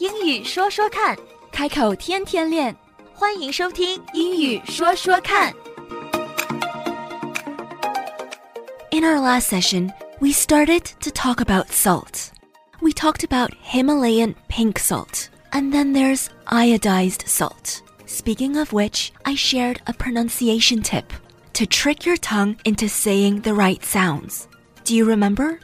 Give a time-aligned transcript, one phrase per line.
[0.00, 1.16] 英语说说看，
[1.50, 2.74] 开口天天练。
[3.14, 5.52] 欢迎收听《英语说说看》。
[8.90, 9.90] In our last session,
[10.20, 12.30] we started to talk about salt.
[12.80, 17.80] We talked about Himalayan pink salt, and then there's iodized salt.
[18.06, 21.12] Speaking of which, I shared a pronunciation tip
[21.54, 24.46] to trick your tongue into saying the right sounds.
[24.84, 25.58] Do you remember?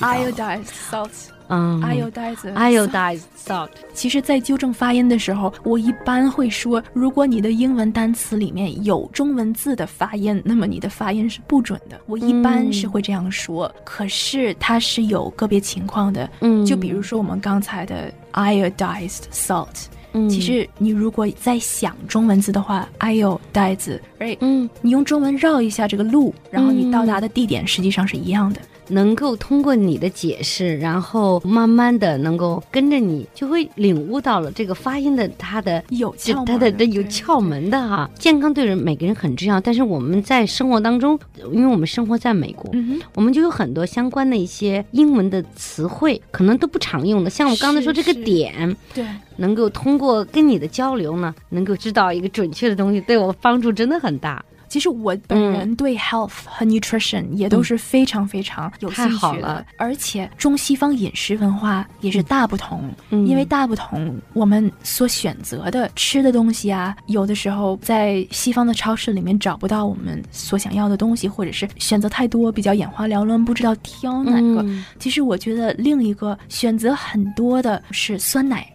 [0.00, 1.10] Iodized salt。
[1.48, 12.00] 嗯 iodized iodized salt，其实，在纠正发音的时候，我一般会说，如果你的英文单词里面有中文字的发音，那么你的发音是不准的。
[12.06, 16.30] 我一般是会这样说，可是它是有个别情况的。
[16.40, 19.66] 嗯就比如说我们刚才的 iodized salt，、
[20.14, 24.38] 嗯其实你如果在想中文字的话，iodized，right？
[24.40, 28.60] 嗯，你用中文绕一下这个路，然后你到达的地点实际上是一样的。
[28.88, 38.10] 能够通过你的解释，然后慢慢的能够跟着你，就会领悟到了这个发音的它的有窍门它的这有窍门的哈。
[38.18, 41.18] 健康对人每个人很重要，但是我们在生活当中，
[41.52, 43.00] 因为我们生活在美国，嗯。
[43.14, 47.30] 我们就有很多相关的一些英文的词汇，可能都不常用的。
[47.30, 49.04] 像我刚才说这个点，对，
[49.36, 54.44] 能够通过跟你的交流呢，能够知道一个准确的东西，对我帮助真的很大。
[54.72, 62.90] 其实我本人对 health 和 nutrition 也都是非常非常有兴趣的，了而且中西方饮食文化也是大不同。
[63.10, 74.62] 嗯因为大不同，我们所选择的吃的东西啊，有的时候在西方的超市里面找不到我们所想要的东西，或者是选择太多，比较眼花缭乱，不知道挑哪个。
[74.62, 78.66] 嗯其实我觉得另一个选择很多的是酸奶。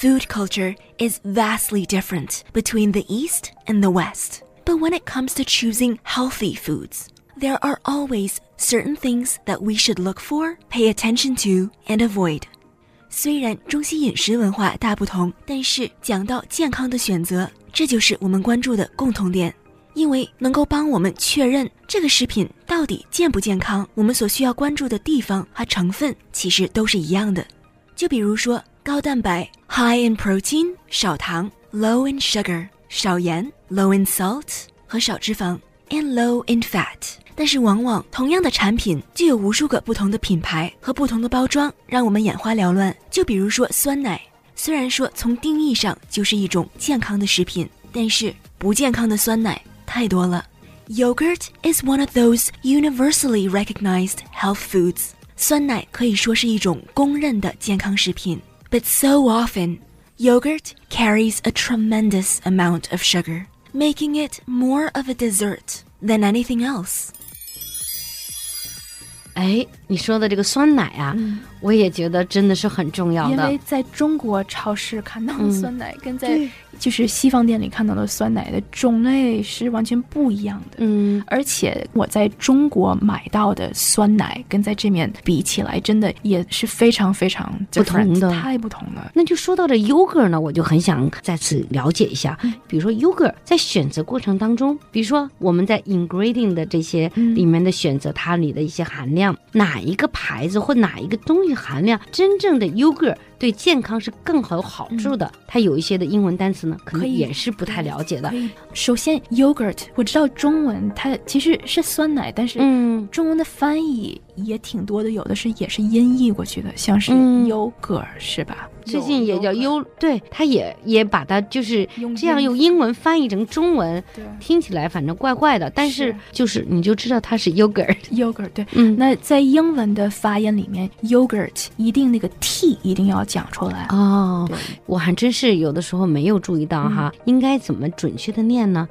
[0.00, 4.42] Food culture is vastly different between the East and the West.
[4.64, 9.76] But when it comes to choosing healthy foods, there are always certain things that we
[9.76, 12.42] should look for, pay attention to, and avoid.
[13.08, 19.54] 虽然中西饮食文化大不同，但是讲到健康的选择，这就是我们关注的共同点。
[19.94, 27.46] 因为能够帮我们确认这个食品到底健不健康，我们所需要关注的地方和成分其实都是一样的。
[27.94, 35.57] 就比如说高蛋白 （high in protein）、少糖 （low in sugar）、少盐 （low in salt） 和少脂肪
[35.89, 36.97] （and low in fat）。
[37.33, 42.95] 但是往往同样的产品就有无数个不同的品牌和不同的包装，让我们眼花缭乱。
[43.09, 44.21] 就比如说酸奶，
[44.55, 50.45] 虽然说从定义上就是一种健康的食品，但是不健康的酸奶太多了。
[50.89, 55.11] Yogurt is one of those universally recognized health foods.
[55.37, 58.39] 酸奶可以说是一种公认的健康食品
[58.70, 59.78] ，but so often
[60.18, 66.64] yogurt carries a tremendous amount of sugar, making it more of a dessert than anything
[66.64, 67.08] else.
[69.34, 71.14] 哎，你说的这个酸奶啊，
[71.60, 73.60] 我也觉得真的是很重要的因为。
[73.66, 76.50] 在中国超市看到的嗯酸奶，跟在对
[76.81, 80.77] 就是西方店里看到的酸奶的种类是完全不一样的。
[80.79, 89.11] 嗯，而且我在中国买到的酸奶跟在这面比起来，真的也是非常非常不同的太不同了。
[89.13, 105.29] 那就说到这 yogurt 呢，我就很想再次了解一下，嗯比如说 yogurt 在选择过程当中，比如说我们在 ingredient 的这些嗯里面的选择，它里的一些含量，哪一个牌子或哪一个东西含量真正的 yogurt 对健康是更好有好处的？
[105.47, 108.31] 它有一些的英文单词呢，可能也是不太了解的。
[108.71, 112.91] 首先 yogurt 我知道中文它其实是酸奶，但是嗯。
[113.09, 118.67] 中文的翻译也挺多的，有的是也是音译过去的，像是嗯优格尔是吧？
[118.83, 124.03] 最近也叫优优，对，它也也把它就是用这样用英文翻译成中文，
[124.39, 127.95] 听起来反正怪怪的，但是是就是你就知道它是 yogurt。
[128.11, 128.65] yogurt 对。
[128.73, 133.85] 嗯，那在英文的发音里面，yogurt 一定那个 t 一定要讲出来。
[133.91, 134.49] 哦，
[134.87, 138.87] 我还真是有的时候没有注意到哈，应该怎么准确的念呢？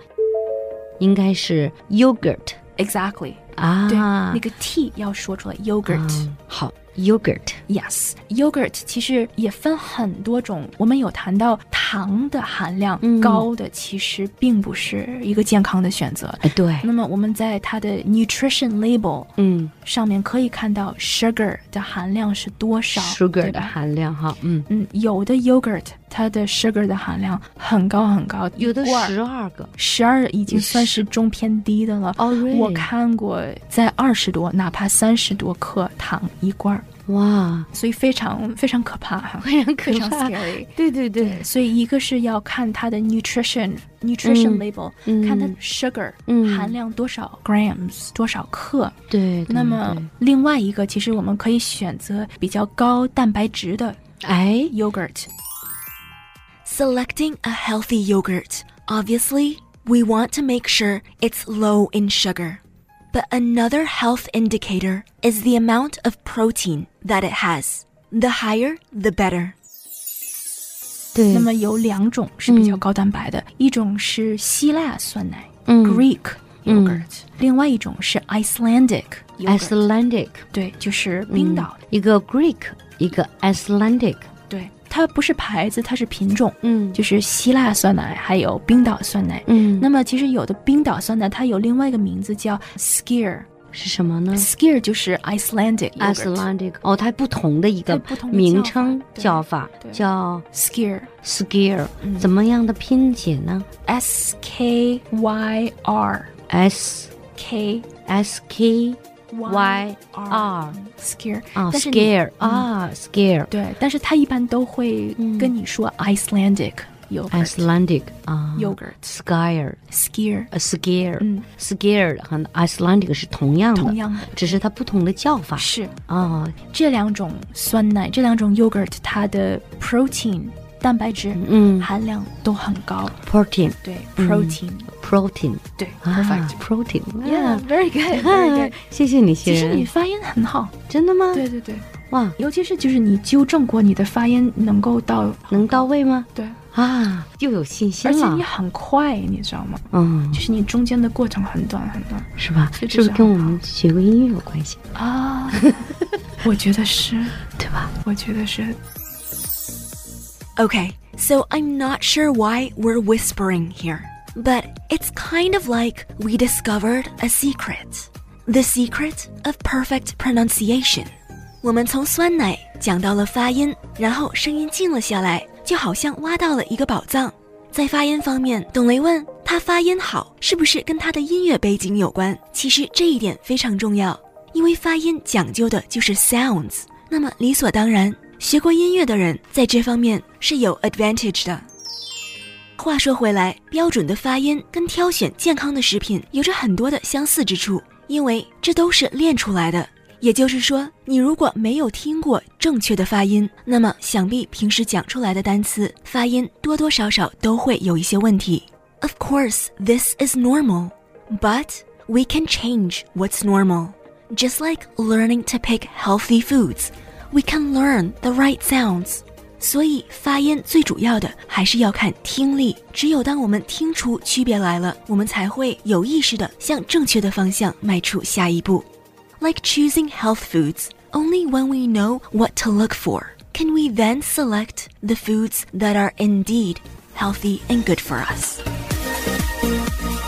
[1.00, 2.36] 应该是 yogurt
[2.76, 10.68] Exactly，、啊，对，那个 t 要说出来，yogurt、嗯好 yogurt，Yes，yogurt 其实也分很多种。
[10.76, 13.20] 我们有谈到糖的含量嗯。
[13.20, 16.26] 高的，其实并不是一个健康的选择。
[16.40, 19.70] 哎，对，那么我们在它的 nutrition label 嗯。
[19.84, 32.14] 上面可以看到 sugar 的含量是多少，sugar 的含量哈，嗯，嗯，有的 yogurt 它的 sugar 的含量很高很高，有的十二个十二已经算是中偏低的了。
[32.18, 36.84] 哦，我看过在二十多，哪怕三十多克糖一罐儿。
[37.06, 40.28] 哇，所以非常非常可怕哈，非常可非常怕。
[40.76, 48.92] 对对对，所以一个是要看它的 nutrition nutrition 嗯 label，、嗯看它 sugar、嗯含量多少 grams 多少克。
[49.08, 49.44] 对。
[49.44, 55.24] 对那么另外一个，其实我们可以选择比较高蛋白质的哎，yogurt。
[56.69, 62.59] Selecting a healthy yogurt, obviously, we want to make sure it's low in sugar.
[63.13, 67.85] But another health indicator is the amount of protein that it has.
[68.11, 69.53] The higher, the better.
[71.13, 76.19] 对，那么有两种是比较嗯高蛋白的，一种是希腊酸奶、嗯 Greek
[76.65, 79.05] 嗯 yogurt，、另外一种是 Icelandic
[79.39, 81.87] yogurt， Icelandic 对，就是冰岛的。
[81.89, 82.57] 一个 Greek，
[82.97, 84.17] 一个 Icelandic，
[84.49, 86.92] 对， 它不是牌子，它是品种，嗯。
[86.92, 89.42] 就是希腊酸奶还有冰岛酸奶。
[89.46, 94.34] 嗯，那么其实有的冰岛酸奶它有另外一个名字叫 Skyr，Skyr 是什么呢？
[94.82, 98.02] 就是 Icelandic Icelandic 哦，它不同的一个
[98.32, 99.92] 名称叫法对。
[99.92, 102.18] 叫 Skyr Skier，嗯。
[102.18, 108.94] 怎么样的拼写呢？S K Y R？S K S K
[109.31, 116.73] Y R Skyr 啊但是你，Scare 嗯啊，Scare 对，但是它一般都会嗯跟你说 Icelandic
[117.11, 126.47] yogurt Icelandic 啊 yogurt Skier Skyr，呃 Scare 嗯， Scare 和 Icelandic 是同样的，同样的只是它不同的叫法是啊。
[126.71, 130.41] 这两种酸奶，这两种 yogurt 它的 protein
[130.80, 133.08] 蛋白质嗯含量都很高。
[133.30, 134.70] ，protein 对嗯，protein，、
[135.02, 136.58] protein 对啊，perfect。
[136.58, 138.72] protein Yeah, 啊 very good, very good.
[138.90, 139.54] 谢谢你，其。
[139.56, 141.32] 实你发音很好，真的吗？
[141.34, 141.74] 对对对，
[142.10, 146.24] 哇，尤其是就是你纠正过，你的发音能够到能到位吗？
[146.34, 148.42] 对，啊，又有信心了而且你。
[148.42, 149.78] 很快，你知道吗？
[149.92, 152.70] 嗯就，是你中间的过程很短很短是吧？
[152.80, 154.78] 这是不是跟我们学过音乐有关系？
[154.94, 155.50] 啊。
[156.44, 157.22] 我觉得是，
[157.58, 157.90] 对吧？
[158.06, 158.64] 我觉得是。
[160.58, 164.02] Okay, so I'm not sure why we're whispering here,
[164.36, 168.10] but it's kind of like we discovered a secret.
[168.46, 171.06] The secret of perfect pronunciation.
[171.62, 177.32] 我们从酸奶讲到了发音，然后声音静了下来，就好像挖到了一个宝藏。
[177.70, 182.36] 在发音方面，董雷问他发音好是不是跟他的音乐背景有关？
[182.52, 184.18] 其实这一点非常重要，
[184.52, 186.82] 因为发音讲究的就是 sounds。
[187.08, 191.60] 那么理所当然，学过音乐的人在这方面是有 advantage 的。
[192.74, 199.86] 话说回来，标准的发音跟挑选健康的食品有着很多的相似之处，因为这都是练出来的。
[200.20, 208.62] 也就是说，你如果没有听过正确的发音，那么想必平时讲出来的单词发音多多少少都会有一些问题。
[209.02, 210.90] Of course, this is normal,
[211.40, 211.68] but
[212.06, 213.88] we can change what's normal.
[214.34, 216.88] Just like learning to pick healthy foods,
[217.31, 219.19] we can learn the right sounds.
[219.59, 222.75] 所以发音最主要的还是要看听力。
[222.93, 228.83] 只有当我们听出区别来了，我们才会有意识的向正确的方向迈出下一步。
[229.39, 233.23] Like choosing health foods, only when we know what to look for
[233.53, 236.77] can we then select the foods that are indeed
[237.15, 238.59] healthy and good for us.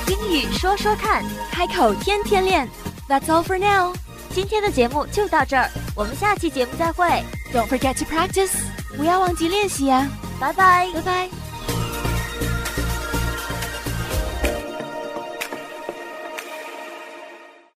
[0.07, 2.67] 英语说说看，开口天天练。
[3.07, 3.93] That's all for now.
[4.33, 7.06] 今天的节目就到这儿， 我们下期节目再会
[7.52, 8.52] ，Don't forget to practice.
[8.96, 10.08] 不要忘记练习呀。
[10.40, 10.88] 拜拜。
[10.94, 11.41] 拜拜。